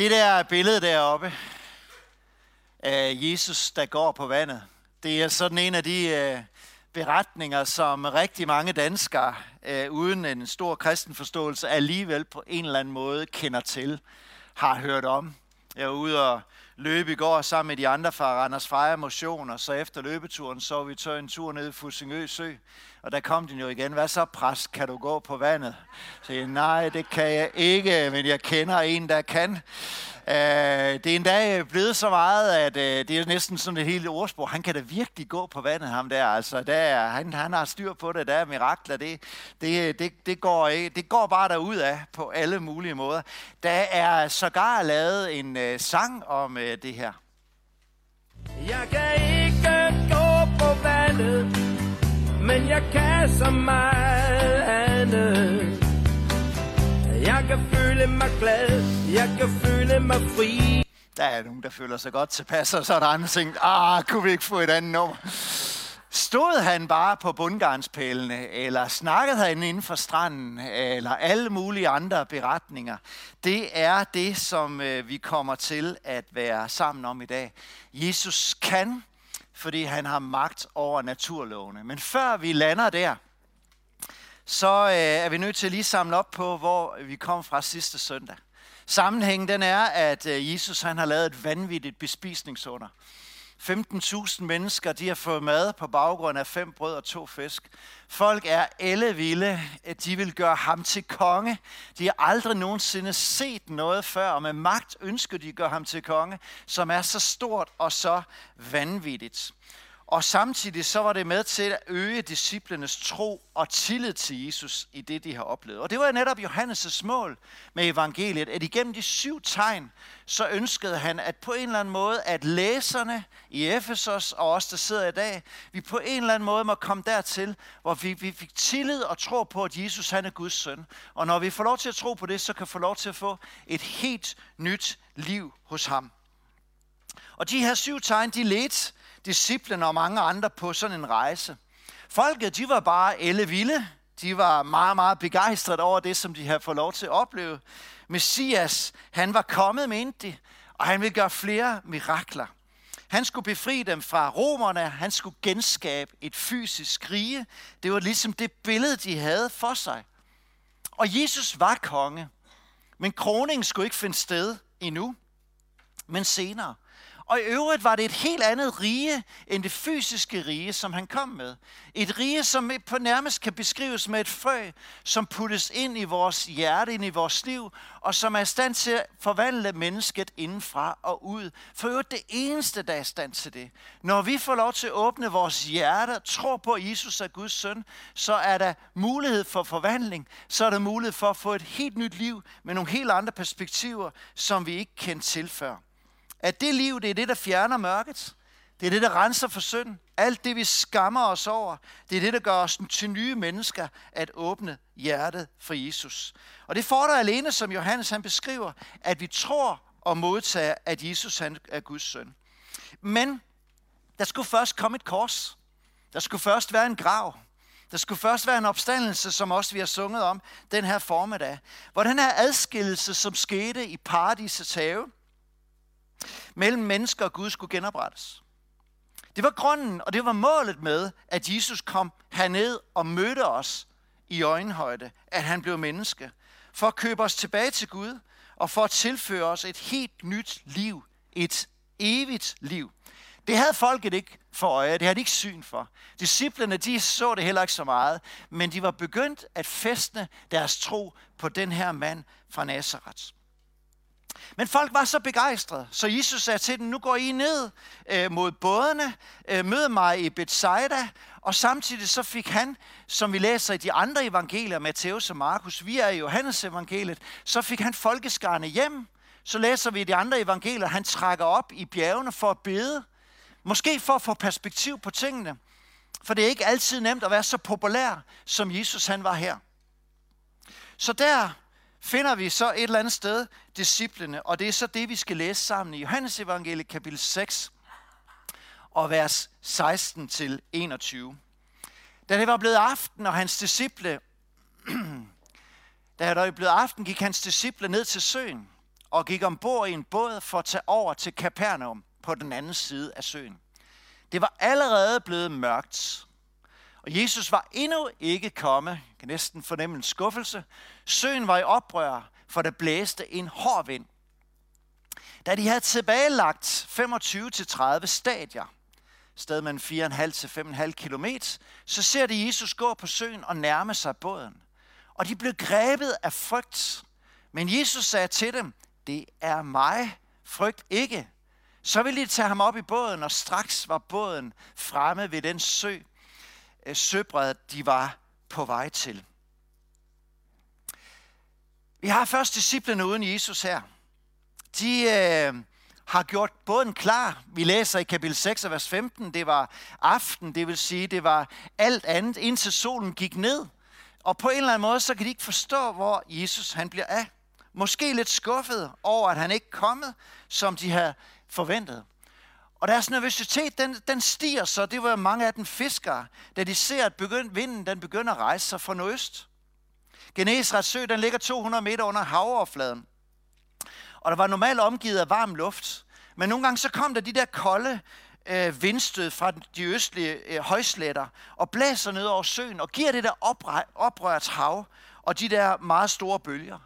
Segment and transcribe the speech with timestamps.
[0.00, 1.32] Det der billede deroppe
[2.78, 4.62] af Jesus, der går på vandet,
[5.02, 6.38] det er sådan en af de øh,
[6.92, 12.80] beretninger, som rigtig mange danskere, øh, uden en stor kristen forståelse, alligevel på en eller
[12.80, 14.00] anden måde kender til,
[14.54, 15.34] har hørt om.
[15.76, 16.40] Jeg var ude og
[16.76, 20.60] løbe i går sammen med de andre fra Randers Freja Motion, og så efter løbeturen
[20.60, 22.52] så vi tør en tur ned i Fusingø Sø,
[23.02, 23.92] og der kom den jo igen.
[23.92, 24.72] Hvad så, præst?
[24.72, 25.74] Kan du gå på vandet?
[26.22, 29.58] Så jeg, nej, det kan jeg ikke, men jeg kender en, der kan.
[30.30, 34.08] Uh, det er endda blevet så meget, at øh, det er næsten sådan et helt
[34.08, 34.48] ordsprog.
[34.48, 36.26] Han kan da virkelig gå på vandet, ham der.
[36.26, 38.96] Altså, der er, han, han har styr på det, der er mirakler.
[38.96, 39.22] Det,
[39.60, 43.22] det, det, det, går, øh, det går bare derud af på alle mulige måder.
[43.62, 47.12] Der er sågar lavet en øh, sang om øh, det her.
[48.68, 51.44] Jeg kan ikke gå på vandet,
[52.40, 55.90] men jeg kan så meget andet.
[57.26, 58.82] Jeg kan føle mig glad,
[59.14, 59.69] jeg kan føle.
[61.20, 64.02] Der er nogen, der føler sig godt tilpas, og så er der andre, ting, ah,
[64.02, 65.16] kunne vi ikke få et andet nummer?
[66.10, 72.26] Stod han bare på bundgarnspælene, eller snakkede han inden for stranden, eller alle mulige andre
[72.26, 72.96] beretninger?
[73.44, 77.52] Det er det, som øh, vi kommer til at være sammen om i dag.
[77.92, 79.04] Jesus kan,
[79.52, 81.84] fordi han har magt over naturlovene.
[81.84, 83.14] Men før vi lander der,
[84.44, 87.62] så øh, er vi nødt til at lige samle op på, hvor vi kom fra
[87.62, 88.36] sidste søndag.
[88.90, 92.88] Sammenhængen den er, at øh, Jesus han har lavet et vanvittigt bespisningsunder.
[93.60, 97.62] 15.000 mennesker, de har fået mad på baggrund af fem brød og to fisk.
[98.08, 99.60] Folk er ellevilde.
[100.04, 101.58] De vil gøre ham til konge.
[101.98, 105.84] De har aldrig nogensinde set noget før, og med magt ønsker de at gøre ham
[105.84, 108.22] til konge, som er så stort og så
[108.56, 109.52] vanvittigt.
[110.10, 114.88] Og samtidig så var det med til at øge disciplenes tro og tillid til Jesus
[114.92, 115.80] i det, de har oplevet.
[115.80, 117.38] Og det var netop Johannes' mål
[117.74, 119.92] med evangeliet, at igennem de syv tegn,
[120.26, 124.66] så ønskede han, at på en eller anden måde, at læserne i Efesos og os,
[124.66, 128.12] der sidder i dag, vi på en eller anden måde må komme dertil, hvor vi,
[128.12, 130.86] vi fik tillid og tro på, at Jesus han er Guds søn.
[131.14, 132.96] Og når vi får lov til at tro på det, så kan vi få lov
[132.96, 136.12] til at få et helt nyt liv hos ham.
[137.36, 138.92] Og de her syv tegn, de ledte
[139.24, 141.56] disciplene og mange andre på sådan en rejse.
[142.08, 143.88] Folket, de var bare elleville.
[144.20, 147.60] De var meget, meget begejstrede over det, som de havde fået lov til at opleve.
[148.08, 150.36] Messias, han var kommet, mente de,
[150.74, 152.46] og han ville gøre flere mirakler.
[153.08, 157.46] Han skulle befri dem fra romerne, han skulle genskabe et fysisk rige.
[157.82, 160.04] Det var ligesom det billede, de havde for sig.
[160.90, 162.28] Og Jesus var konge,
[162.98, 165.14] men kroningen skulle ikke finde sted endnu,
[166.06, 166.74] men senere.
[167.30, 171.06] Og i øvrigt var det et helt andet rige end det fysiske rige, som han
[171.06, 171.56] kom med.
[171.94, 174.70] Et rige, som på nærmest kan beskrives med et frø,
[175.04, 177.70] som puttes ind i vores hjerte, ind i vores liv,
[178.00, 181.50] og som er i stand til at forvandle mennesket indenfra og ud.
[181.74, 183.70] For øvrigt det eneste, der er i stand til det.
[184.02, 187.28] Når vi får lov til at åbne vores hjerte og tror på, at Jesus er
[187.28, 190.28] Guds søn, så er der mulighed for forvandling.
[190.48, 193.32] Så er der mulighed for at få et helt nyt liv med nogle helt andre
[193.32, 195.89] perspektiver, som vi ikke kendte til før.
[196.40, 198.34] At det liv, det er det, der fjerner mørket.
[198.80, 199.96] Det er det, der renser for synd.
[200.16, 201.76] Alt det, vi skammer os over,
[202.10, 206.32] det er det, der gør os til nye mennesker at åbne hjertet for Jesus.
[206.66, 211.38] Og det fordrer alene, som Johannes han beskriver, at vi tror og modtager, at Jesus
[211.38, 212.34] han er Guds søn.
[213.00, 213.40] Men
[214.18, 215.58] der skulle først komme et kors.
[216.12, 217.34] Der skulle først være en grav.
[217.90, 221.58] Der skulle først være en opstandelse, som også vi har sunget om den her formiddag.
[221.92, 225.06] Hvor den her adskillelse, som skete i paradisets have,
[226.54, 228.42] mellem mennesker og Gud skulle genoprettes.
[229.36, 233.88] Det var grunden, og det var målet med, at Jesus kom herned og mødte os
[234.28, 236.30] i øjenhøjde, at han blev menneske,
[236.72, 238.18] for at købe os tilbage til Gud,
[238.56, 242.90] og for at tilføre os et helt nyt liv, et evigt liv.
[243.46, 245.88] Det havde folket ikke for øje, det havde de ikke syn for.
[246.20, 248.20] Disciplerne, de så det heller ikke så meget,
[248.50, 253.22] men de var begyndt at festne deres tro på den her mand fra Nazareth.
[254.56, 257.70] Men folk var så begejstrede, så Jesus sagde til dem, nu går I ned
[258.10, 259.14] øh, mod bådene,
[259.48, 261.08] øh, mød mig i Bethsaida,
[261.40, 265.86] og samtidig så fik han, som vi læser i de andre evangelier, Matthæus og Markus,
[265.86, 269.06] vi er i Johannes evangeliet, så fik han folkeskarne hjem.
[269.44, 273.04] Så læser vi i de andre evangelier, han trækker op i bjergene for at bede.
[273.62, 275.56] Måske for at få perspektiv på tingene.
[276.24, 279.56] For det er ikke altid nemt at være så populær, som Jesus han var her.
[280.96, 281.50] Så der
[282.00, 285.36] finder vi så et eller andet sted disciplene, og det er så det, vi skal
[285.36, 287.72] læse sammen i Johannes evangeliet kapitel 6
[288.90, 291.38] og vers 16 til 21.
[292.28, 294.20] Da det var blevet aften, og hans disciple,
[296.18, 298.68] da det var blevet aften, gik hans disciple ned til søen,
[299.10, 302.74] og gik ombord i en båd for at tage over til Capernaum på den anden
[302.74, 303.60] side af søen.
[304.32, 306.26] Det var allerede blevet mørkt,
[307.02, 308.92] og Jesus var endnu ikke kommet.
[308.92, 310.64] Jeg kan næsten fornemme en skuffelse.
[311.04, 314.06] Søen var i oprør, for der blæste en hård vind.
[315.46, 318.74] Da de havde tilbagelagt 25-30 stadier,
[319.34, 321.26] sted mellem 4,5 til 5,5 km,
[321.84, 324.62] så ser de Jesus gå på søen og nærme sig båden.
[325.14, 327.02] Og de blev grebet af frygt.
[327.52, 328.74] Men Jesus sagde til dem,
[329.06, 331.28] det er mig, frygt ikke.
[331.82, 335.58] Så ville de tage ham op i båden, og straks var båden fremme ved den
[335.58, 335.98] sø,
[336.86, 338.18] øh, søbred, de var
[338.48, 339.24] på vej til.
[342.00, 343.80] Vi har først disciplene uden Jesus her.
[344.78, 345.54] De øh,
[346.04, 347.42] har gjort båden klar.
[347.46, 349.70] Vi læser i kapitel 6, vers 15, det var
[350.02, 353.66] aften, det vil sige, det var alt andet, indtil solen gik ned.
[354.24, 357.06] Og på en eller anden måde, så kan de ikke forstå, hvor Jesus han bliver
[357.06, 357.30] af.
[357.72, 360.14] Måske lidt skuffet over, at han ikke er kommet,
[360.48, 361.14] som de havde
[361.48, 362.04] forventet.
[362.80, 364.86] Og deres nervøsitet, den, den stiger så.
[364.86, 368.38] Det var mange af dem fiskere, da de ser, at begynd, vinden den begynder at
[368.38, 369.48] rejse sig fra nordøst.
[370.34, 373.06] Genesrets sø, den ligger 200 meter under havoverfladen.
[374.20, 376.06] Og der var normalt omgivet af varm luft.
[376.36, 378.00] Men nogle gange så kom der de der kolde
[378.46, 381.26] øh, vindstød fra de østlige øh, højsletter
[381.56, 384.86] og blæser ned over søen og giver det der oprør, oprørt hav
[385.22, 386.78] og de der meget store bølger.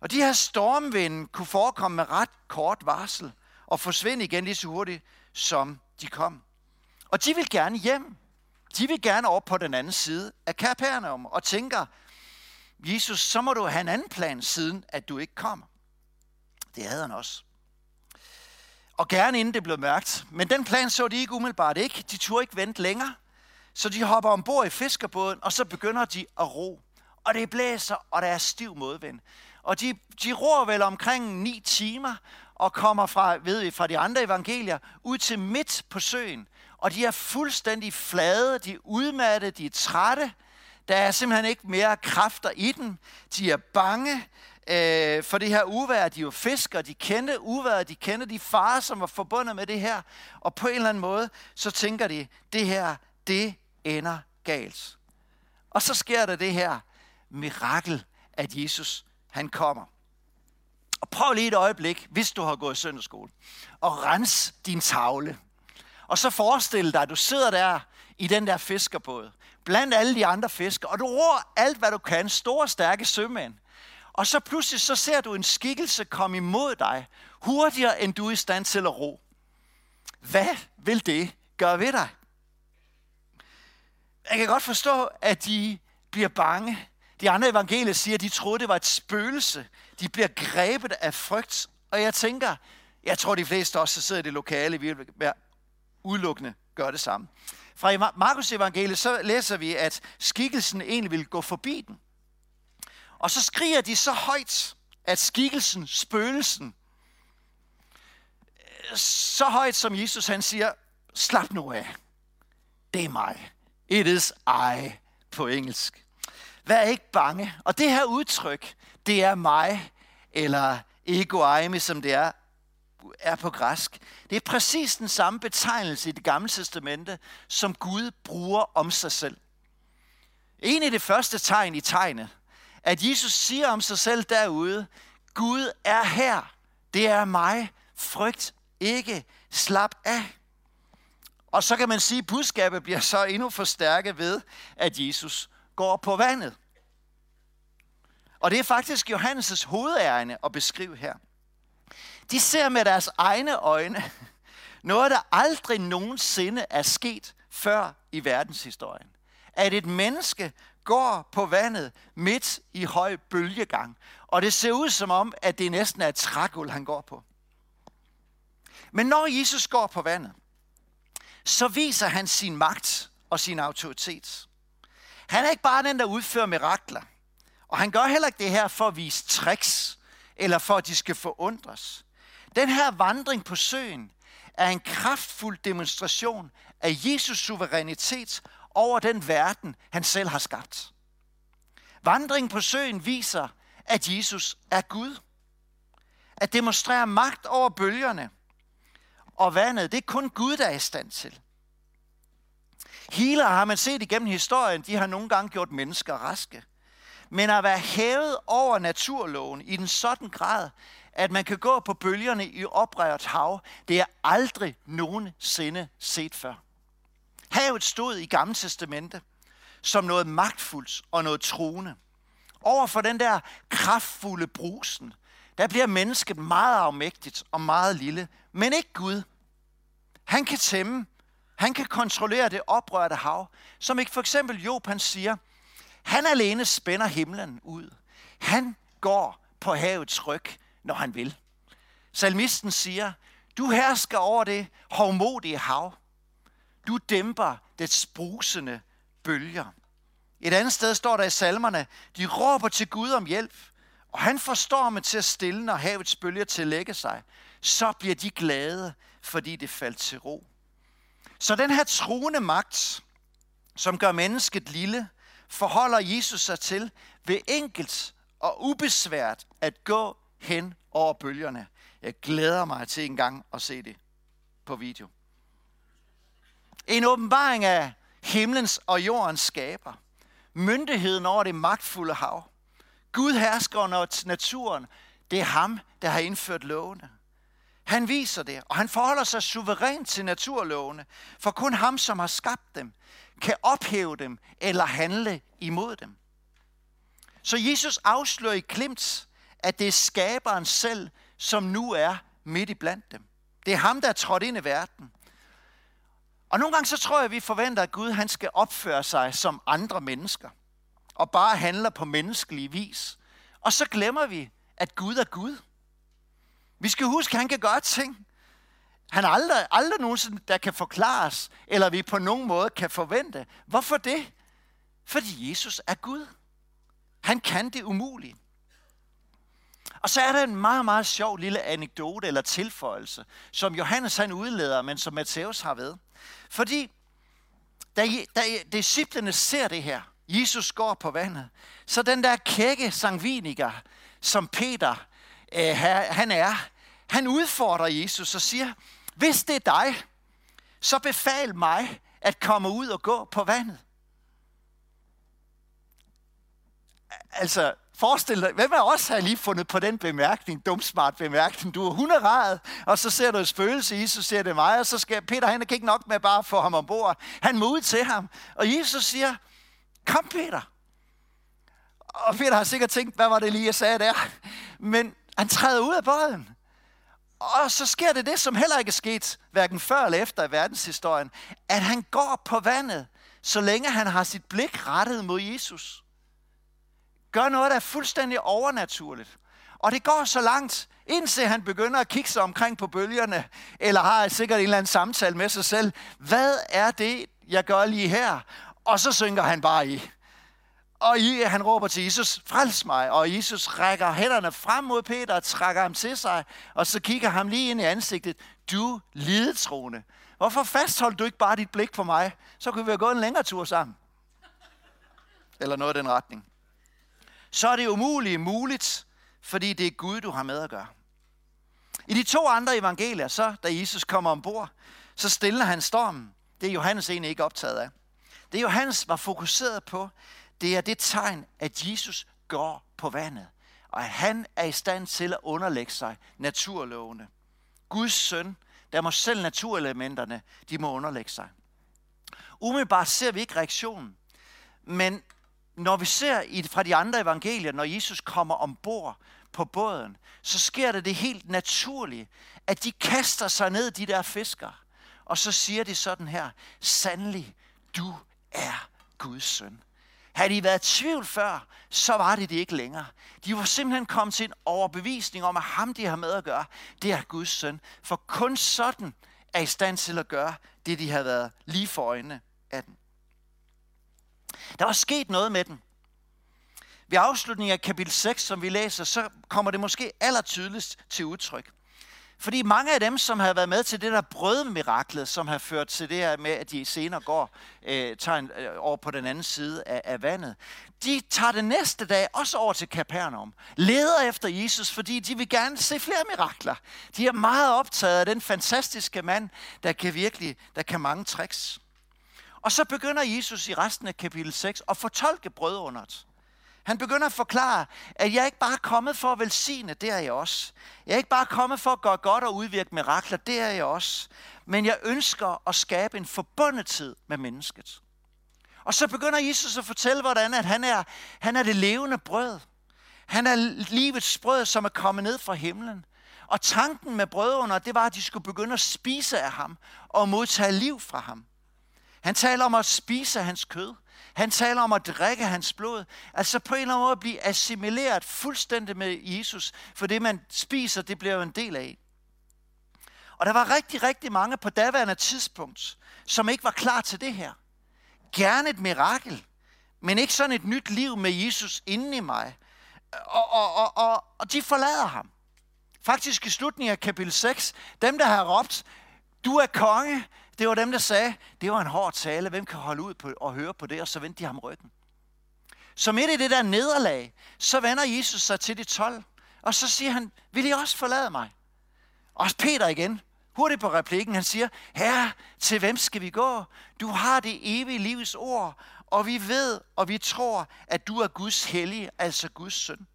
[0.00, 3.32] Og de her stormvinde kunne forekomme med ret kort varsel
[3.74, 6.42] og forsvinde igen lige så hurtigt, som de kom.
[7.08, 8.16] Og de vil gerne hjem.
[8.78, 11.86] De vil gerne op på den anden side af Kapernaum og tænker,
[12.78, 15.66] Jesus, så må du have en anden plan, siden at du ikke kommer.
[16.74, 17.42] Det havde han også.
[18.96, 20.24] Og gerne inden det blev mørkt.
[20.30, 22.04] Men den plan så de ikke umiddelbart ikke.
[22.10, 23.14] De turde ikke vente længere.
[23.74, 26.80] Så de hopper ombord i fiskerbåden, og så begynder de at ro.
[27.24, 29.20] Og det blæser, og der er stiv modvind.
[29.62, 32.16] Og de, de ror vel omkring 9 timer,
[32.64, 36.48] og kommer fra, ved vi, fra de andre evangelier, ud til midt på søen.
[36.78, 40.32] Og de er fuldstændig flade, de er udmatte, de er trætte.
[40.88, 42.98] Der er simpelthen ikke mere kræfter i dem.
[43.36, 44.28] De er bange
[44.68, 46.08] øh, for det her uvær.
[46.08, 49.66] De er jo fiskere, de kender uværet, de kender de farer, som var forbundet med
[49.66, 50.02] det her.
[50.40, 52.96] Og på en eller anden måde, så tænker de, det her,
[53.26, 54.96] det ender galt.
[55.70, 56.80] Og så sker der det her
[57.30, 59.93] mirakel, at Jesus, han kommer.
[61.04, 63.30] Og prøv lige et øjeblik, hvis du har gået i søndagsskole,
[63.80, 65.38] og rens din tavle.
[66.06, 67.80] Og så forestil dig, at du sidder der
[68.18, 69.30] i den der fiskerbåd,
[69.64, 73.54] blandt alle de andre fiskere, og du ror alt, hvad du kan, store, stærke sømænd.
[74.12, 78.30] Og så pludselig så ser du en skikkelse komme imod dig, hurtigere end du er
[78.30, 79.20] i stand til at ro.
[80.20, 82.08] Hvad vil det gøre ved dig?
[84.30, 85.78] Jeg kan godt forstå, at de
[86.10, 86.88] bliver bange.
[87.20, 89.66] De andre evangelier siger, at de troede, det var et spøgelse.
[90.00, 91.66] De bliver grebet af frygt.
[91.90, 92.56] Og jeg tænker,
[93.04, 95.32] jeg tror, de fleste også, der sidder i det lokale, vil være
[96.04, 97.28] udelukkende gør det samme.
[97.76, 102.00] Fra Markus evangeliet, så læser vi, at skikkelsen egentlig vil gå forbi den.
[103.18, 106.74] Og så skriger de så højt, at skikkelsen, spøgelsen,
[108.94, 110.72] så højt som Jesus han siger,
[111.14, 111.94] slap nu af.
[112.94, 113.52] Det er mig.
[113.88, 114.92] It is I
[115.30, 116.03] på engelsk.
[116.66, 117.54] Vær ikke bange.
[117.64, 118.74] Og det her udtryk,
[119.06, 119.92] det er mig,
[120.32, 122.32] eller ego eimi, som det er,
[123.20, 123.98] er på græsk.
[124.30, 129.12] Det er præcis den samme betegnelse i det gamle testamente, som Gud bruger om sig
[129.12, 129.36] selv.
[130.58, 132.28] En af det første tegn i tegnet,
[132.82, 134.86] at Jesus siger om sig selv derude,
[135.34, 136.54] Gud er her.
[136.94, 137.70] Det er mig.
[137.96, 139.24] Frygt ikke.
[139.50, 140.36] Slap af.
[141.46, 144.40] Og så kan man sige, at budskabet bliver så endnu forstærket ved,
[144.76, 146.56] at Jesus går på vandet.
[148.40, 151.14] Og det er faktisk Johannes' hovedærende at beskrive her.
[152.30, 154.02] De ser med deres egne øjne
[154.82, 159.08] noget, der aldrig nogensinde er sket før i verdenshistorien.
[159.52, 160.52] At et menneske
[160.84, 163.98] går på vandet midt i høj bølgegang.
[164.26, 167.22] Og det ser ud som om, at det næsten er et trækul, han går på.
[168.92, 170.32] Men når Jesus går på vandet,
[171.44, 174.48] så viser han sin magt og sin autoritet.
[175.28, 177.02] Han er ikke bare den, der udfører mirakler.
[177.68, 179.98] Og han gør heller ikke det her for at vise tricks,
[180.36, 182.04] eller for at de skal forundres.
[182.56, 184.12] Den her vandring på søen
[184.54, 186.50] er en kraftfuld demonstration
[186.80, 190.92] af Jesus suverænitet over den verden, han selv har skabt.
[192.02, 193.48] Vandringen på søen viser,
[193.84, 195.16] at Jesus er Gud.
[196.36, 198.30] At demonstrere magt over bølgerne
[199.26, 201.40] og vandet, det er kun Gud, der er i stand til.
[203.12, 206.62] Healer har man set igennem historien, de har nogle gange gjort mennesker raske.
[207.30, 210.70] Men at være hævet over naturloven i den sådan grad,
[211.12, 216.54] at man kan gå på bølgerne i oprørt hav, det er aldrig nogensinde set før.
[217.50, 219.20] Havet stod i Gamle Testamente
[219.84, 221.94] som noget magtfuldt og noget truende.
[222.60, 225.12] Over for den der kraftfulde brusen,
[225.58, 229.22] der bliver mennesket meget afmægtigt og meget lille, men ikke Gud.
[230.24, 231.06] Han kan tæmme,
[231.56, 233.46] han kan kontrollere det oprørte hav,
[233.78, 235.36] som ikke for eksempel Job han siger,
[236.02, 237.90] han alene spænder himlen ud.
[238.38, 240.44] Han går på havets ryg,
[240.82, 241.36] når han vil.
[242.12, 243.12] Salmisten siger,
[243.58, 245.94] du hersker over det hovmodige hav.
[246.86, 248.80] Du dæmper det brusende
[249.22, 249.64] bølger.
[250.40, 253.54] Et andet sted står der i salmerne, de råber til Gud om hjælp,
[254.12, 257.22] og han forstår med til at stille, når havets bølger til at lægge sig.
[257.60, 260.46] Så bliver de glade, fordi det faldt til ro.
[261.44, 263.04] Så den her troende magt,
[263.76, 265.08] som gør mennesket lille,
[265.48, 266.90] forholder Jesus sig til
[267.24, 271.66] ved enkelt og ubesvært at gå hen over bølgerne.
[272.02, 273.96] Jeg glæder mig til en gang at se det
[274.64, 275.08] på video.
[276.86, 279.92] En åbenbaring af himlens og jordens skaber.
[280.52, 282.44] Myndigheden over det magtfulde hav.
[283.12, 284.86] Gud hersker over naturen.
[285.30, 287.10] Det er ham, der har indført lovene.
[287.84, 291.06] Han viser det, og han forholder sig suverænt til naturlovene,
[291.38, 292.92] for kun ham, som har skabt dem,
[293.40, 296.16] kan ophæve dem eller handle imod dem.
[297.42, 302.74] Så Jesus afslører i klimt, at det er skaberen selv, som nu er midt i
[302.74, 303.24] blandt dem.
[303.66, 305.12] Det er ham, der er trådt ind i verden.
[306.48, 309.34] Og nogle gange så tror jeg, at vi forventer, at Gud han skal opføre sig
[309.34, 310.48] som andre mennesker.
[311.14, 313.18] Og bare handler på menneskelig vis.
[313.60, 315.58] Og så glemmer vi, at Gud er Gud.
[316.78, 318.26] Vi skal huske, at han kan gøre ting.
[319.10, 323.46] Han er aldrig, aldrig nogensinde, der kan forklares, eller vi på nogen måde kan forvente.
[323.66, 324.32] Hvorfor det?
[325.04, 326.26] Fordi Jesus er Gud.
[327.20, 328.36] Han kan det umulige.
[330.00, 334.32] Og så er der en meget, meget sjov lille anekdote eller tilføjelse, som Johannes han
[334.32, 335.94] udleder, men som Matthæus har ved.
[336.50, 336.90] Fordi
[337.96, 341.48] da, da disciplene ser det her, Jesus går på vandet,
[341.86, 343.70] så den der kække sangviniker,
[344.20, 345.06] som Peter
[345.52, 345.76] øh,
[346.10, 346.54] han er,
[347.10, 348.72] han udfordrer Jesus og siger,
[349.14, 350.02] hvis det er dig,
[350.80, 353.78] så befal mig at komme ud og gå på vandet.
[357.32, 361.74] Altså, forestil dig, hvem af os har lige fundet på den bemærkning, dumsmart bemærkning?
[361.74, 364.98] Du er hunderad, og så ser du et spøgelse, Jesus ser det mig, og så
[364.98, 367.18] skal Peter, han kan ikke nok med bare at få ham ombord.
[367.42, 369.34] Han må ud til ham, og Jesus siger,
[370.06, 370.70] kom Peter.
[372.08, 374.14] Og Peter har sikkert tænkt, hvad var det lige, jeg sagde der?
[374.78, 376.48] Men han træder ud af båden.
[377.40, 380.50] Og så sker det det, som heller ikke er sket, hverken før eller efter i
[380.50, 381.30] verdenshistorien,
[381.68, 383.06] at han går på vandet,
[383.42, 386.04] så længe han har sit blik rettet mod Jesus.
[387.32, 389.38] Gør noget, der er fuldstændig overnaturligt.
[389.78, 393.44] Og det går så langt, indtil han begynder at kigge sig omkring på bølgerne,
[393.80, 395.92] eller har sikkert en eller anden samtale med sig selv.
[396.18, 398.40] Hvad er det, jeg gør lige her?
[398.84, 400.10] Og så synker han bare i.
[401.04, 403.10] Og I, han råber til Jesus, frels mig.
[403.10, 406.44] Og Jesus rækker hænderne frem mod Peter og trækker ham til sig.
[406.74, 408.36] Og så kigger ham lige ind i ansigtet.
[408.70, 410.02] Du lidetroende.
[410.36, 412.32] Hvorfor fastholder du ikke bare dit blik på mig?
[412.58, 413.96] Så kunne vi have gået en længere tur sammen.
[415.60, 416.44] Eller noget i den retning.
[417.50, 419.06] Så er det umuligt muligt,
[419.42, 420.86] fordi det er Gud, du har med at gøre.
[422.08, 424.68] I de to andre evangelier, så da Jesus kommer ombord,
[425.14, 426.34] så stiller han stormen.
[426.60, 427.88] Det er Johannes egentlig ikke optaget af.
[428.52, 430.08] Det Johannes var fokuseret på,
[430.60, 433.48] det er det tegn, at Jesus går på vandet,
[433.88, 437.28] og at han er i stand til at underlægge sig naturlovene.
[437.88, 438.56] Guds søn,
[438.92, 441.48] der må selv naturelementerne, de må underlægge sig.
[442.60, 444.16] Umiddelbart ser vi ikke reaktionen,
[444.82, 445.22] men
[445.76, 449.16] når vi ser i, fra de andre evangelier, når Jesus kommer ombord
[449.52, 452.28] på båden, så sker det det helt naturlige,
[452.66, 454.72] at de kaster sig ned, de der fiskere.
[455.24, 457.54] Og så siger de sådan her, sandelig,
[457.96, 458.14] du
[458.50, 459.82] er Guds søn.
[460.34, 463.06] Havde de været i tvivl før, så var det det ikke længere.
[463.44, 466.64] De var simpelthen kommet til en overbevisning om, at ham, de har med at gøre,
[467.02, 467.80] det er Guds søn.
[468.02, 469.14] For kun sådan
[469.52, 470.54] er i stand til at gøre
[470.86, 472.96] det, de har været lige for øjnene af den.
[474.78, 475.82] Der var sket noget med den.
[477.08, 481.70] Ved afslutningen af kapitel 6, som vi læser, så kommer det måske allertydeligst til udtryk.
[482.38, 485.88] Fordi mange af dem, som havde været med til det der brødmiraklet, som har ført
[485.88, 487.50] til det her med, at de senere går
[487.82, 490.54] øh, tager en, øh, over på den anden side af, af vandet,
[491.04, 493.54] de tager det næste dag også over til Kapernaum.
[493.76, 496.74] Leder efter Jesus, fordi de vil gerne se flere mirakler.
[497.16, 499.48] De er meget optaget af den fantastiske mand,
[499.82, 501.78] der kan virkelig, der kan mange tricks.
[502.60, 506.26] Og så begynder Jesus i resten af kapitel 6 at fortolke brødunderet.
[506.84, 510.18] Han begynder at forklare, at jeg ikke bare er kommet for at velsigne, det er
[510.18, 510.72] jeg også.
[511.06, 513.84] Jeg er ikke bare kommet for at gøre godt og udvirke mirakler, det er jeg
[513.84, 514.28] også.
[514.66, 518.00] Men jeg ønsker at skabe en forbundethed med mennesket.
[518.84, 521.02] Og så begynder Jesus at fortælle, hvordan at han, er,
[521.40, 522.60] han er det levende brød.
[523.26, 523.56] Han er
[523.90, 526.04] livets brød, som er kommet ned fra himlen.
[526.46, 530.28] Og tanken med brødrene, det var, at de skulle begynde at spise af ham og
[530.28, 531.44] modtage liv fra ham.
[532.20, 533.94] Han taler om at spise hans kød.
[534.34, 536.04] Han taler om at drikke hans blod.
[536.34, 539.72] Altså på en eller anden måde at blive assimileret fuldstændig med Jesus.
[539.94, 541.98] For det, man spiser, det bliver jo en del af.
[543.38, 547.34] Og der var rigtig, rigtig mange på daværende tidspunkt, som ikke var klar til det
[547.34, 547.52] her.
[548.32, 549.44] Gerne et mirakel,
[550.00, 552.56] men ikke sådan et nyt liv med Jesus inden i mig.
[553.12, 555.30] Og, og, og, og, og de forlader ham.
[556.02, 558.84] Faktisk i slutningen af kapitel 6, dem der har råbt,
[559.44, 560.26] du er konge,
[560.58, 563.32] det var dem, der sagde, det var en hård tale, hvem kan holde ud på,
[563.40, 564.90] og høre på det, og så vendte de ham ryggen.
[565.94, 569.22] Så midt i det der nederlag, så vender Jesus sig til de 12,
[569.62, 571.54] og så siger han, vil I også forlade mig?
[572.34, 573.20] Og Peter igen,
[573.56, 576.64] hurtigt på replikken, han siger, Herre, til hvem skal vi gå?
[577.00, 581.28] Du har det evige livs ord, og vi ved, og vi tror, at du er
[581.28, 583.06] Guds hellige, altså Guds søn.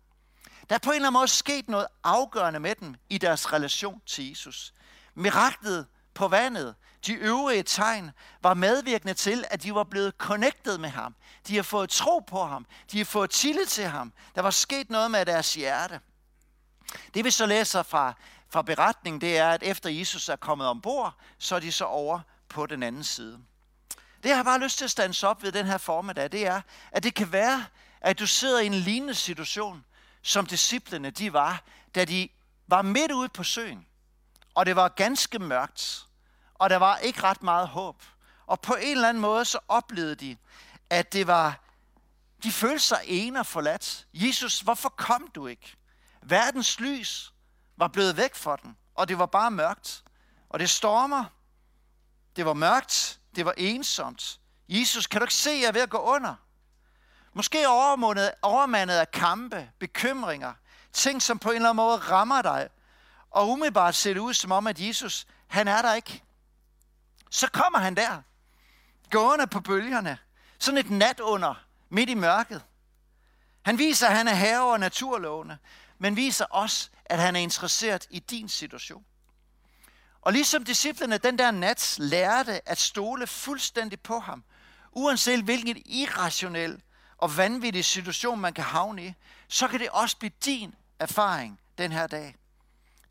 [0.70, 4.02] Der er på en eller anden måde sket noget afgørende med dem i deres relation
[4.06, 4.74] til Jesus.
[5.16, 5.88] Miraklet
[6.20, 8.12] på vandet, de øvrige tegn,
[8.42, 11.16] var medvirkende til, at de var blevet connected med ham.
[11.48, 12.66] De har fået tro på ham.
[12.92, 14.14] De har fået tillid til ham.
[14.36, 16.00] Der var sket noget med deres hjerte.
[17.14, 18.14] Det vi så læser fra,
[18.50, 22.20] fra beretningen, det er, at efter Jesus er kommet ombord, så er de så over
[22.50, 23.40] på den anden side.
[24.24, 26.62] Det jeg har bare lyst til at stands op ved den her formiddag, det er,
[26.92, 27.66] at det kan være,
[28.02, 29.86] at du sidder i en lignende situation,
[30.22, 31.64] som disciplene de var,
[31.96, 32.30] da de
[32.68, 33.86] var midt ude på søen,
[34.56, 36.09] og det var ganske mørkt,
[36.60, 38.04] og der var ikke ret meget håb.
[38.46, 40.38] Og på en eller anden måde så oplevede de,
[40.90, 41.60] at det var,
[42.44, 44.08] de følte sig ene og forladt.
[44.14, 45.76] Jesus, hvorfor kom du ikke?
[46.22, 47.34] Verdens lys
[47.78, 50.04] var blevet væk fra den, og det var bare mørkt.
[50.50, 51.26] Og det stormer.
[52.36, 53.20] Det var mørkt.
[53.36, 54.40] Det var ensomt.
[54.70, 56.36] Jesus, kan du ikke se, at jeg er ved at gå under?
[57.34, 60.54] Måske overmandet, overmandet af kampe, bekymringer,
[60.94, 62.70] ting, som på en eller anden måde rammer dig,
[63.32, 66.24] og umiddelbart ser det ud som om, at Jesus, han er der ikke.
[67.30, 68.22] Så kommer han der,
[69.12, 70.18] gående på bølgerne,
[70.60, 72.64] sådan et nat under, midt i mørket.
[73.62, 75.58] Han viser, at han er herre over naturlovene,
[75.98, 79.06] men viser også, at han er interesseret i din situation.
[80.22, 84.44] Og ligesom disciplene den der nat lærte at stole fuldstændig på ham,
[84.92, 86.82] uanset hvilken irrationel
[87.18, 89.14] og vanvittig situation, man kan havne i,
[89.48, 92.36] så kan det også blive din erfaring den her dag.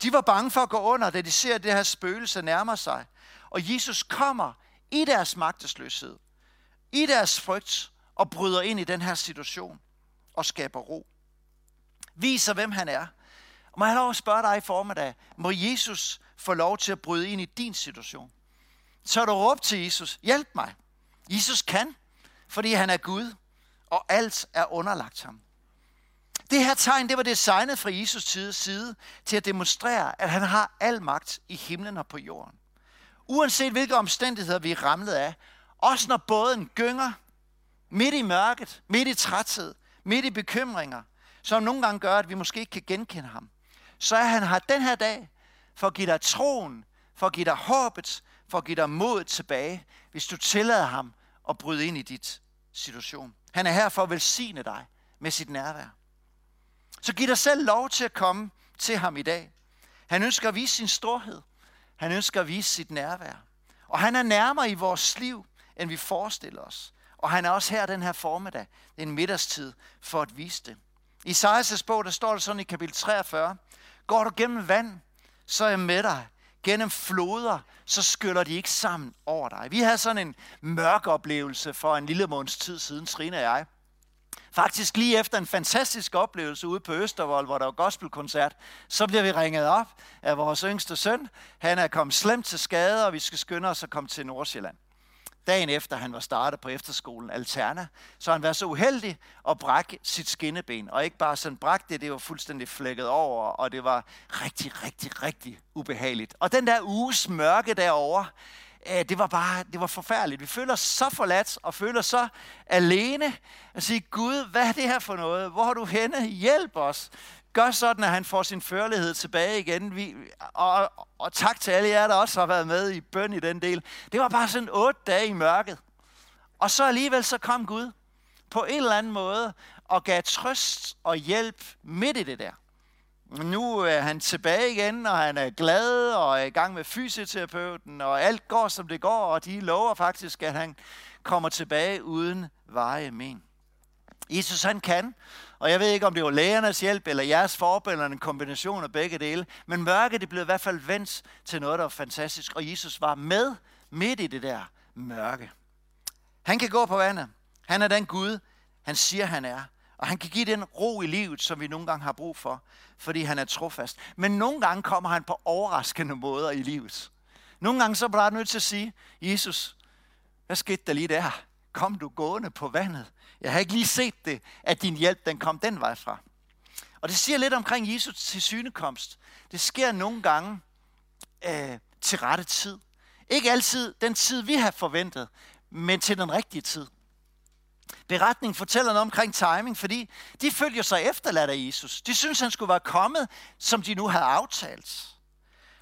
[0.01, 3.05] De var bange for at gå under, da de ser, det her spøgelse nærmer sig.
[3.49, 4.53] Og Jesus kommer
[4.91, 6.19] i deres magtesløshed,
[6.91, 9.79] i deres frygt, og bryder ind i den her situation
[10.33, 11.07] og skaber ro.
[12.15, 13.07] Viser, hvem han er.
[13.71, 17.01] Og må jeg lov at spørge dig i formiddag, må Jesus få lov til at
[17.01, 18.31] bryde ind i din situation?
[19.03, 20.75] Så du råb til Jesus, hjælp mig.
[21.29, 21.95] Jesus kan,
[22.47, 23.35] fordi han er Gud,
[23.87, 25.41] og alt er underlagt ham.
[26.49, 28.23] Det her tegn, det var designet fra Jesus
[28.55, 32.58] side til at demonstrere, at han har al magt i himlen og på jorden.
[33.31, 35.33] Uanset hvilke omstændigheder vi er ramlet af,
[35.77, 37.11] også når båden gynger,
[37.89, 41.03] midt i mørket, midt i træthed, midt i bekymringer,
[41.41, 43.49] som nogle gange gør, at vi måske ikke kan genkende ham,
[43.99, 45.29] så er han her den her dag
[45.75, 49.23] for at give dig troen, for at give dig håbet, for at give dig mod
[49.23, 51.13] tilbage, hvis du tillader ham
[51.49, 52.41] at bryde ind i dit
[52.73, 53.35] situation.
[53.53, 54.85] Han er her for at velsigne dig
[55.19, 55.95] med sit nærvær.
[57.01, 59.51] Så giv dig selv lov til at komme til ham i dag.
[60.07, 61.41] Han ønsker at vise sin storhed.
[61.99, 63.43] Han ønsker at vise sit nærvær.
[63.87, 65.45] Og han er nærmere i vores liv,
[65.77, 66.93] end vi forestiller os.
[67.17, 70.77] Og han er også her den her formiddag, en middagstid, for at vise det.
[71.25, 73.57] I Isaias' bog, der står det sådan i kapitel 43.
[74.07, 74.99] Går du gennem vand,
[75.45, 76.27] så er jeg med dig.
[76.63, 79.67] Gennem floder, så skyller de ikke sammen over dig.
[79.71, 83.65] Vi havde sådan en mørk oplevelse for en lille måneds tid siden, Trine og jeg.
[84.51, 88.55] Faktisk lige efter en fantastisk oplevelse ude på Østervold, hvor der var gospelkoncert,
[88.87, 89.87] så bliver vi ringet op
[90.21, 91.29] af vores yngste søn.
[91.59, 94.75] Han er kommet slemt til skade, og vi skal skynde os at komme til Nordsjælland.
[95.47, 97.87] Dagen efter han var startet på efterskolen Alterna,
[98.19, 99.17] så han var så uheldig
[99.49, 100.89] at brække sit skinneben.
[100.91, 104.83] Og ikke bare sådan brække det, det var fuldstændig flækket over, og det var rigtig,
[104.83, 106.35] rigtig, rigtig ubehageligt.
[106.39, 108.25] Og den der uges mørke derovre,
[108.87, 110.41] Øh, det var bare, det var forfærdeligt.
[110.41, 112.27] Vi føler os så forladt og føler så
[112.65, 113.33] alene
[113.73, 115.51] Og sige, Gud, hvad er det her for noget?
[115.51, 116.27] Hvor er du henne?
[116.27, 117.09] Hjælp os.
[117.53, 119.95] Gør sådan, at han får sin førlighed tilbage igen.
[119.95, 120.15] Vi,
[120.53, 123.61] og, og tak til alle jer, der også har været med i bøn i den
[123.61, 123.83] del.
[124.11, 125.77] Det var bare sådan otte dage i mørket.
[126.59, 127.91] Og så alligevel så kom Gud
[128.49, 129.53] på en eller anden måde
[129.85, 132.51] og gav trøst og hjælp midt i det der.
[133.29, 138.01] Nu er han tilbage igen, og han er glad og er i gang med fysioterapeuten,
[138.01, 140.75] og alt går, som det går, og de lover faktisk, at han
[141.23, 143.43] kommer tilbage uden veje men.
[144.29, 145.15] Jesus han kan,
[145.59, 148.91] og jeg ved ikke, om det var lægernes hjælp eller jeres forbilleder, en kombination af
[148.91, 152.55] begge dele, men mørket det blev i hvert fald vendt til noget, der var fantastisk,
[152.55, 153.55] og Jesus var med
[153.89, 155.51] midt i det der mørke.
[156.43, 157.27] Han kan gå på vandet.
[157.67, 158.39] Han er den Gud,
[158.81, 159.63] han siger, han er.
[159.99, 162.63] Og han kan give den ro i livet, som vi nogle gange har brug for,
[162.97, 163.97] fordi han er trofast.
[164.15, 167.11] Men nogle gange kommer han på overraskende måder i livet.
[167.59, 169.77] Nogle gange så er bare nødt til at sige, Jesus,
[170.45, 171.41] hvad skete der lige der?
[171.73, 173.05] Kom du gående på vandet?
[173.41, 176.17] Jeg har ikke lige set det, at din hjælp den kom den vej fra.
[177.01, 179.19] Og det siger lidt omkring Jesus til synekomst.
[179.51, 180.59] Det sker nogle gange
[181.45, 182.77] øh, til rette tid.
[183.29, 185.27] Ikke altid den tid, vi har forventet,
[185.69, 186.87] men til den rigtige tid.
[188.07, 190.09] Beretningen fortæller noget omkring timing, fordi
[190.41, 192.01] de følger sig efterladt af Jesus.
[192.01, 195.07] De synes, han skulle være kommet, som de nu havde aftalt.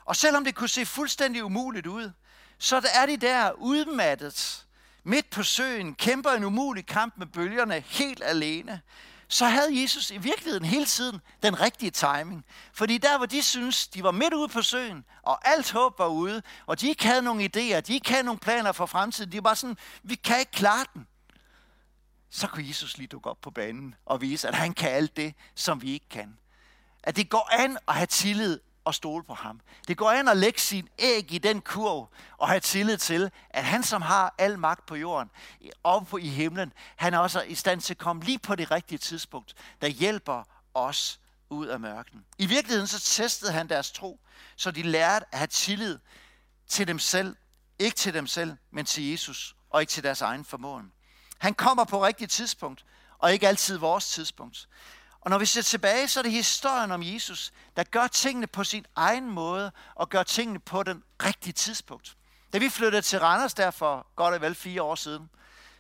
[0.06, 2.12] Og selvom det kunne se fuldstændig umuligt ud,
[2.60, 4.65] så er de der udmattet,
[5.04, 8.82] midt på søen, kæmper en umulig kamp med bølgerne helt alene.
[9.28, 12.46] Så havde Jesus i virkeligheden hele tiden den rigtige timing.
[12.74, 16.08] Fordi der, hvor de synes, de var midt ude på søen, og alt håb var
[16.08, 19.43] ude, og de ikke havde nogen idéer, de ikke havde nogen planer for fremtiden, de
[19.43, 21.08] var sådan, vi kan ikke klare den
[22.30, 25.34] så kunne Jesus lige dukke op på banen og vise, at han kan alt det,
[25.56, 26.38] som vi ikke kan.
[27.04, 29.62] At det går an at have tillid og stole på ham.
[29.88, 33.63] Det går an at lægge sin æg i den kurv og have tillid til, at
[33.63, 35.30] han, som har al magt på jorden,
[35.84, 38.72] oppe på i himlen, han er også i stand til at komme lige på det
[38.72, 42.26] rigtige tidspunkt, der hjælper os ud af mørken.
[42.38, 44.20] I virkeligheden så testede han deres tro,
[44.56, 46.00] så de lærte at have tillid
[46.68, 47.36] til dem selv.
[47.80, 50.92] Ikke til dem selv, men til Jesus, og ikke til deres egen formåen.
[51.38, 52.86] Han kommer på rigtigt tidspunkt,
[53.17, 54.67] og ikke altid vores tidspunkt.
[55.21, 58.63] Og når vi ser tilbage, så er det historien om Jesus, der gør tingene på
[58.63, 62.17] sin egen måde, og gør tingene på den rigtige tidspunkt.
[62.54, 65.30] Da vi flyttede til Randers der for godt og vel fire år siden,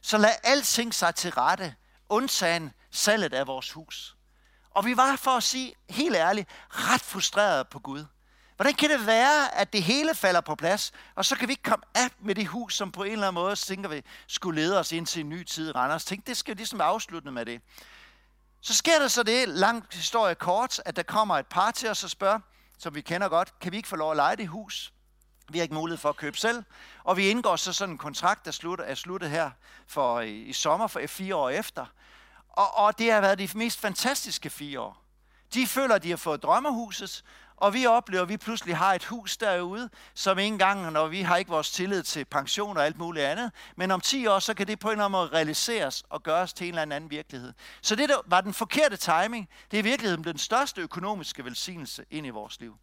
[0.01, 1.75] så lagde alting sig til rette,
[2.09, 4.15] undtagen salget af vores hus.
[4.69, 8.05] Og vi var, for at sige helt ærligt, ret frustrerede på Gud.
[8.57, 11.63] Hvordan kan det være, at det hele falder på plads, og så kan vi ikke
[11.63, 14.79] komme af med det hus, som på en eller anden måde, tænker vi, skulle lede
[14.79, 16.05] os ind til en ny tid i Randers.
[16.05, 17.61] Tænk, det skal ligesom afslutte med det.
[18.61, 22.03] Så sker der så det, lang historie kort, at der kommer et par til os
[22.03, 22.39] og spørger,
[22.79, 24.93] som vi kender godt, kan vi ikke få lov at lege det hus?
[25.49, 26.63] Vi har ikke mulighed for at købe selv,
[27.03, 29.51] og vi indgår så sådan en kontrakt, der slutter, er sluttet her
[29.87, 31.85] for i, i sommer for øh, fire år efter.
[32.49, 35.03] Og, og det har været de mest fantastiske fire år.
[35.53, 37.23] De føler, at de har fået drømmehuset,
[37.57, 41.21] og vi oplever, at vi pludselig har et hus derude, som ikke engang, når vi
[41.21, 44.53] har ikke vores tillid til pension og alt muligt andet, men om 10 år, så
[44.53, 47.53] kan det på en eller anden måde realiseres og gøres til en eller anden virkelighed.
[47.81, 52.05] Så det der var den forkerte timing, det er i virkeligheden den største økonomiske velsignelse
[52.09, 52.77] ind i vores liv.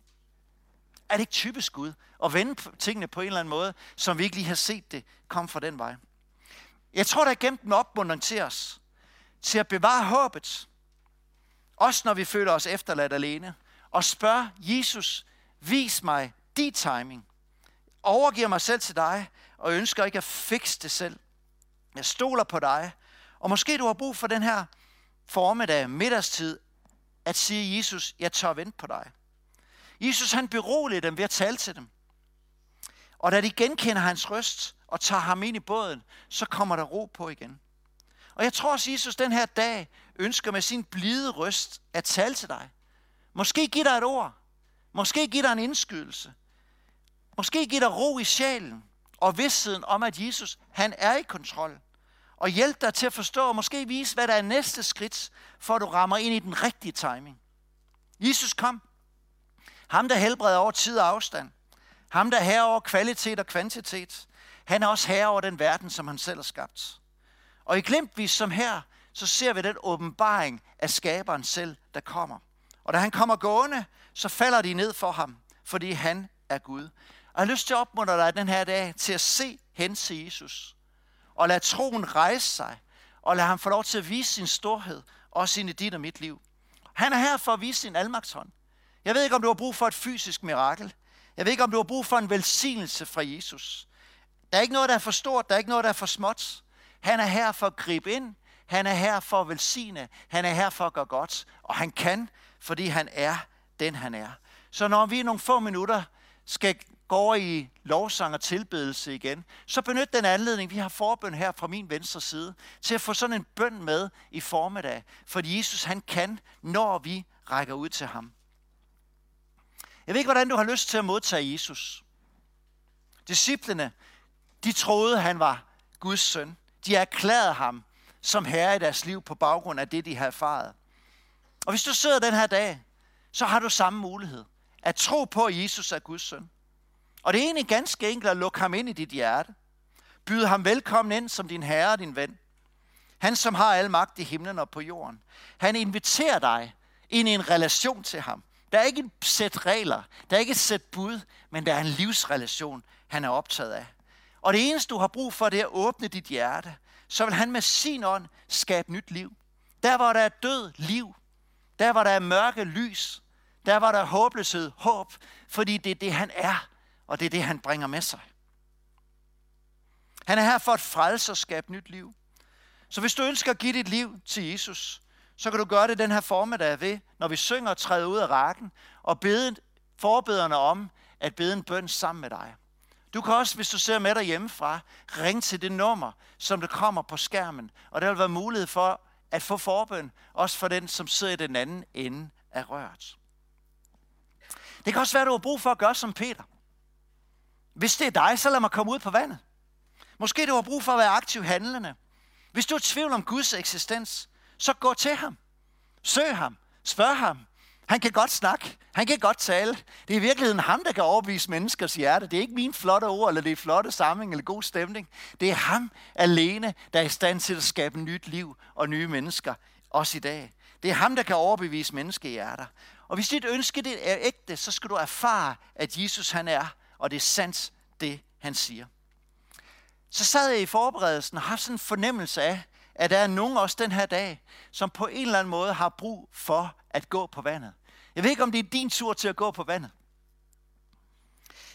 [1.08, 1.92] Er det ikke typisk Gud
[2.24, 5.04] at vende tingene på en eller anden måde, som vi ikke lige har set det
[5.28, 5.94] komme fra den vej?
[6.94, 8.80] Jeg tror, der er gemt en opmuntring til os,
[9.42, 10.68] til at bevare håbet,
[11.76, 13.54] også når vi føler os efterladt alene
[13.94, 15.26] og spørger Jesus,
[15.60, 17.26] vis mig din timing.
[18.02, 19.28] Overgiver mig selv til dig,
[19.58, 21.18] og ønsker ikke at fikse det selv.
[21.94, 22.92] Jeg stoler på dig,
[23.38, 24.64] og måske du har brug for den her
[25.26, 26.58] formiddag, middagstid,
[27.24, 29.10] at sige, Jesus, jeg tør vente på dig.
[30.00, 31.88] Jesus han beroliger dem ved at tale til dem.
[33.18, 36.82] Og da de genkender hans røst og tager ham ind i båden, så kommer der
[36.82, 37.60] ro på igen.
[38.34, 42.34] Og jeg tror også, Jesus den her dag ønsker med sin blide røst at tale
[42.34, 42.70] til dig.
[43.34, 44.32] Måske give dig et ord.
[44.92, 46.32] Måske give dig en indskydelse.
[47.36, 48.84] Måske give dig ro i sjælen
[49.16, 51.80] og vidstheden om, at Jesus han er i kontrol.
[52.36, 55.74] Og hjælp dig til at forstå og måske vise, hvad der er næste skridt, for
[55.74, 57.40] at du rammer ind i den rigtige timing.
[58.20, 58.82] Jesus kom.
[59.88, 61.50] Ham, der helbreder over tid og afstand.
[62.08, 64.26] Ham, der er herre over kvalitet og kvantitet.
[64.64, 67.00] Han er også herre over den verden, som han selv har skabt.
[67.64, 68.80] Og i glimtvis som her,
[69.12, 72.38] så ser vi den åbenbaring af skaberen selv, der kommer.
[72.84, 76.82] Og da han kommer gående, så falder de ned for ham, fordi han er Gud.
[76.82, 79.94] Og jeg har lyst til at opmuntre dig den her dag til at se hen
[79.94, 80.76] til Jesus.
[81.34, 82.80] Og lad troen rejse sig.
[83.22, 86.00] Og lad ham få lov til at vise sin storhed, også ind i dit og
[86.00, 86.40] mit liv.
[86.94, 88.48] Han er her for at vise sin almagtshånd.
[89.04, 90.94] Jeg ved ikke, om du har brug for et fysisk mirakel.
[91.36, 93.88] Jeg ved ikke, om du har brug for en velsignelse fra Jesus.
[94.52, 95.48] Der er ikke noget, der er for stort.
[95.48, 96.62] Der er ikke noget, der er for småt.
[97.00, 98.34] Han er her for at gribe ind.
[98.66, 100.08] Han er her for at velsigne.
[100.28, 101.44] Han er her for at gøre godt.
[101.62, 102.28] Og han kan
[102.64, 103.36] fordi han er
[103.80, 104.30] den, han er.
[104.70, 106.02] Så når vi i nogle få minutter
[106.44, 106.76] skal
[107.08, 111.52] gå over i lovsang og tilbedelse igen, så benyt den anledning, vi har forbøn her
[111.56, 115.04] fra min venstre side, til at få sådan en bøn med i formiddag.
[115.26, 118.32] For Jesus, han kan, når vi rækker ud til ham.
[120.06, 122.04] Jeg ved ikke, hvordan du har lyst til at modtage Jesus.
[123.28, 123.92] Disciplene,
[124.64, 125.64] de troede, han var
[126.00, 126.56] Guds søn.
[126.86, 127.84] De erklærede ham
[128.20, 130.74] som herre i deres liv på baggrund af det, de havde erfaret.
[131.66, 132.84] Og hvis du sidder den her dag,
[133.32, 134.44] så har du samme mulighed.
[134.82, 136.50] At tro på, at Jesus er Guds søn.
[137.22, 139.54] Og det er egentlig ganske enkelt at lukke ham ind i dit hjerte.
[140.24, 142.38] Byde ham velkommen ind som din herre og din ven.
[143.18, 145.22] Han, som har al magt i himlen og på jorden.
[145.58, 146.74] Han inviterer dig
[147.10, 148.42] ind i en relation til ham.
[148.72, 151.80] Der er ikke et sæt regler, der er ikke et sæt bud, men der er
[151.80, 153.86] en livsrelation, han er optaget af.
[154.42, 156.76] Og det eneste, du har brug for, det er at åbne dit hjerte.
[157.08, 159.32] Så vil han med sin ånd skabe nyt liv.
[159.82, 161.14] Der, hvor der er død, liv.
[161.78, 163.22] Der, var der mørke, lys.
[163.66, 165.12] Der, var der håbløshed, håb.
[165.48, 166.68] Fordi det er det, han er,
[167.06, 168.20] og det er det, han bringer med sig.
[170.26, 172.14] Han er her for at frelse og skabe nyt liv.
[172.88, 175.02] Så hvis du ønsker at give dit liv til Jesus,
[175.36, 178.16] så kan du gøre det den her formiddag ved, når vi synger og træder ud
[178.16, 179.56] af rakken, og bede
[179.98, 182.54] forbederne om at bede en bøn sammen med dig.
[183.14, 184.80] Du kan også, hvis du ser med dig hjemmefra,
[185.18, 187.70] ringe til det nummer, som der kommer på skærmen.
[187.90, 191.36] Og der vil være mulighed for at få forbøn, også for den, som sidder i
[191.36, 193.16] den anden ende af røret.
[194.84, 196.42] Det kan også være, at du har brug for at gøre som Peter.
[197.74, 199.38] Hvis det er dig, så lad mig komme ud på vandet.
[200.18, 201.94] Måske du har brug for at være aktiv handlende.
[202.52, 205.38] Hvis du er i tvivl om Guds eksistens, så gå til ham.
[206.02, 206.56] Søg ham.
[206.84, 207.38] Spørg ham.
[207.86, 208.76] Han kan godt snakke.
[208.94, 209.76] Han kan godt tale.
[210.08, 212.26] Det er i virkeligheden ham, der kan overbevise menneskers hjerte.
[212.26, 215.08] Det er ikke mine flotte ord, eller det er flotte samling, eller god stemning.
[215.40, 219.08] Det er ham alene, der er i stand til at skabe nyt liv og nye
[219.08, 219.54] mennesker,
[219.90, 220.52] også i dag.
[220.82, 222.66] Det er ham, der kan overbevise menneskehjerter.
[223.08, 226.66] Og hvis dit ønske det er ægte, så skal du erfare, at Jesus han er,
[226.98, 228.86] og det er sandt, det han siger.
[230.10, 232.62] Så sad jeg i forberedelsen og har sådan en fornemmelse af,
[232.94, 235.88] at der er nogen også den her dag, som på en eller anden måde har
[235.88, 237.72] brug for at gå på vandet.
[238.14, 239.90] Jeg ved ikke, om det er din tur til at gå på vandet.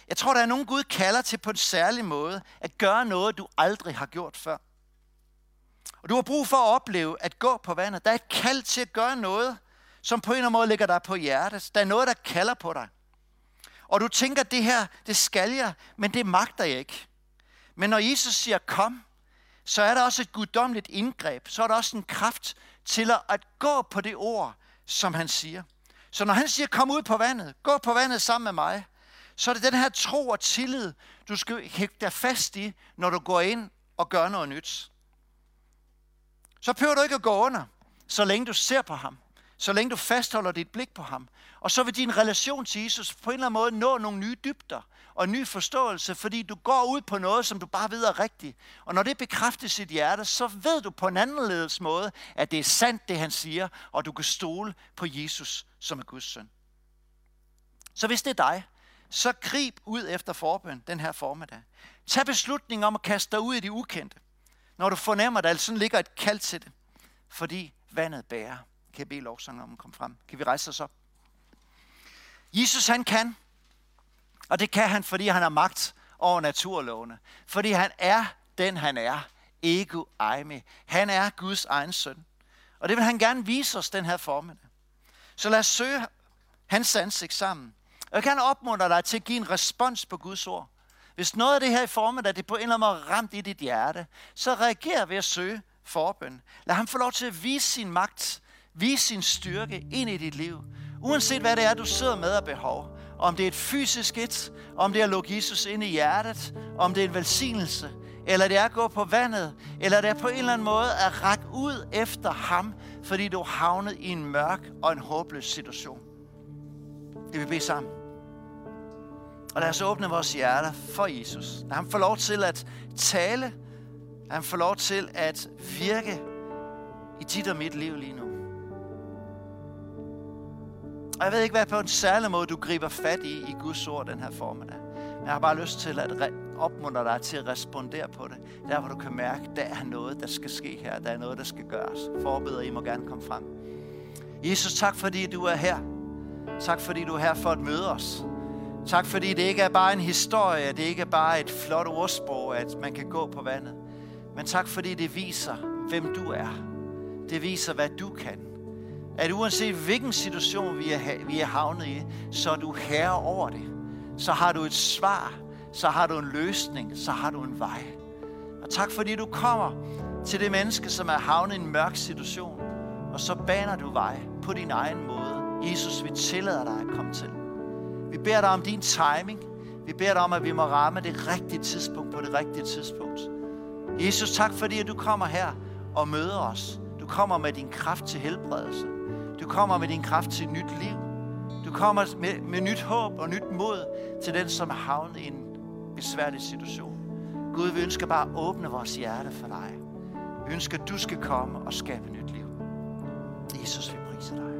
[0.07, 3.37] Jeg tror, der er nogen Gud kalder til på en særlig måde at gøre noget,
[3.37, 4.57] du aldrig har gjort før.
[6.01, 8.05] Og du har brug for at opleve at gå på vandet.
[8.05, 9.57] Der er et kald til at gøre noget,
[10.01, 11.71] som på en eller anden måde ligger dig på hjertet.
[11.75, 12.87] Der er noget, der kalder på dig.
[13.87, 17.07] Og du tænker, det her, det skal jeg, men det magter jeg ikke.
[17.75, 19.03] Men når Jesus siger, kom,
[19.65, 21.47] så er der også et guddommeligt indgreb.
[21.47, 22.55] Så er der også en kraft
[22.85, 24.55] til at gå på det ord,
[24.89, 25.63] som han siger.
[26.11, 28.85] Så når han siger, kom ud på vandet, gå på vandet sammen med mig,
[29.35, 30.93] så er det den her tro og tillid,
[31.27, 34.91] du skal hægte dig fast i, når du går ind og gør noget nyt.
[36.61, 37.65] Så behøver du ikke at gå under,
[38.07, 39.17] så længe du ser på ham.
[39.61, 41.29] Så længe du fastholder dit blik på ham.
[41.59, 44.35] Og så vil din relation til Jesus på en eller anden måde nå nogle nye
[44.43, 44.81] dybder
[45.15, 48.19] og en ny forståelse, fordi du går ud på noget, som du bare ved er
[48.19, 48.57] rigtigt.
[48.85, 52.59] Og når det bekræftes sit hjerte, så ved du på en anderledes måde, at det
[52.59, 56.49] er sandt, det han siger, og du kan stole på Jesus, som er Guds søn.
[57.93, 58.63] Så hvis det er dig,
[59.09, 61.61] så grib ud efter forbøn den her formiddag.
[62.07, 64.17] Tag beslutningen om at kaste dig ud i det ukendte,
[64.77, 66.71] når du fornemmer, at der sådan ligger et kald til det,
[67.29, 68.57] fordi vandet bærer.
[68.99, 70.17] Kan jeg bede lovsangen om at komme frem?
[70.27, 70.91] Kan vi rejse os op?
[72.53, 73.35] Jesus han kan,
[74.49, 77.19] og det kan han, fordi han har magt over naturlovene.
[77.47, 78.25] Fordi han er
[78.57, 79.19] den, han er.
[79.63, 80.61] Ego eime.
[80.85, 82.25] Han er Guds egen søn.
[82.79, 84.69] Og det vil han gerne vise os den her formiddag.
[85.35, 86.05] Så lad os søge
[86.67, 87.75] hans ansigt sammen.
[88.01, 90.69] Og jeg kan opmuntre dig til at give en respons på Guds ord.
[91.15, 93.41] Hvis noget af det her i formiddag, det på en eller anden måde ramt i
[93.41, 96.41] dit hjerte, så reager ved at søge forbøn.
[96.65, 98.41] Lad ham få lov til at vise sin magt,
[98.73, 100.57] Vis sin styrke ind i dit liv.
[101.01, 102.97] Uanset hvad det er, du sidder med af behov.
[103.19, 106.53] Om det er et fysisk et, om det er at lukke Jesus ind i hjertet,
[106.77, 107.89] om det er en velsignelse,
[108.27, 110.87] eller det er at gå på vandet, eller det er på en eller anden måde
[111.05, 115.45] at række ud efter ham, fordi du er havnet i en mørk og en håbløs
[115.45, 115.99] situation.
[117.33, 117.91] Det vil bede sammen.
[119.55, 121.45] Og lad os åbne vores hjerter for Jesus.
[121.67, 122.65] Lad ham få lov til at
[122.97, 123.53] tale.
[124.27, 126.21] Lad ham få lov til at virke
[127.21, 128.28] i dit og mit liv lige nu.
[131.19, 133.87] Og jeg ved ikke, hvad på en særlig måde du griber fat i i Guds
[133.87, 134.77] ord den her formiddag.
[135.17, 138.37] Men jeg har bare lyst til at opmuntre dig til at respondere på det.
[138.69, 140.99] Der hvor du kan mærke, der er noget, der skal ske her.
[140.99, 141.99] Der er noget, der skal gøres.
[142.21, 143.43] Forbeder, I må gerne komme frem.
[144.43, 145.77] Jesus, tak fordi du er her.
[146.59, 148.25] Tak fordi du er her for at møde os.
[148.87, 152.57] Tak fordi det ikke er bare en historie, det ikke er bare et flot ordsprog,
[152.57, 153.73] at man kan gå på vandet.
[154.35, 155.55] Men tak fordi det viser,
[155.89, 156.63] hvem du er.
[157.29, 158.48] Det viser, hvad du kan
[159.19, 163.49] at uanset hvilken situation vi er, vi er havnet i, så er du herre over
[163.49, 163.61] det.
[164.17, 165.33] så har du et svar,
[165.73, 167.83] så har du en løsning, så har du en vej.
[168.63, 169.71] Og tak fordi du kommer
[170.25, 172.59] til det menneske, som er havnet i en mørk situation,
[173.13, 175.69] og så baner du vej på din egen måde.
[175.71, 177.29] Jesus, vi tillader dig at komme til.
[178.11, 179.39] Vi beder dig om din timing.
[179.85, 183.19] Vi beder dig om, at vi må ramme det rigtige tidspunkt på det rigtige tidspunkt.
[183.99, 185.47] Jesus, tak fordi at du kommer her
[185.95, 186.79] og møder os.
[186.99, 188.98] Du kommer med din kraft til helbredelse.
[189.39, 190.97] Du kommer med din kraft til nyt liv.
[191.65, 193.85] Du kommer med, med nyt håb og nyt mod
[194.23, 195.43] til den, som er havnet i en
[195.95, 196.97] besværlig situation.
[197.53, 199.73] Gud, vi ønsker bare at åbne vores hjerte for dig.
[200.47, 202.45] Vi ønsker, at du skal komme og skabe nyt liv.
[203.61, 204.58] Jesus, vi priser dig.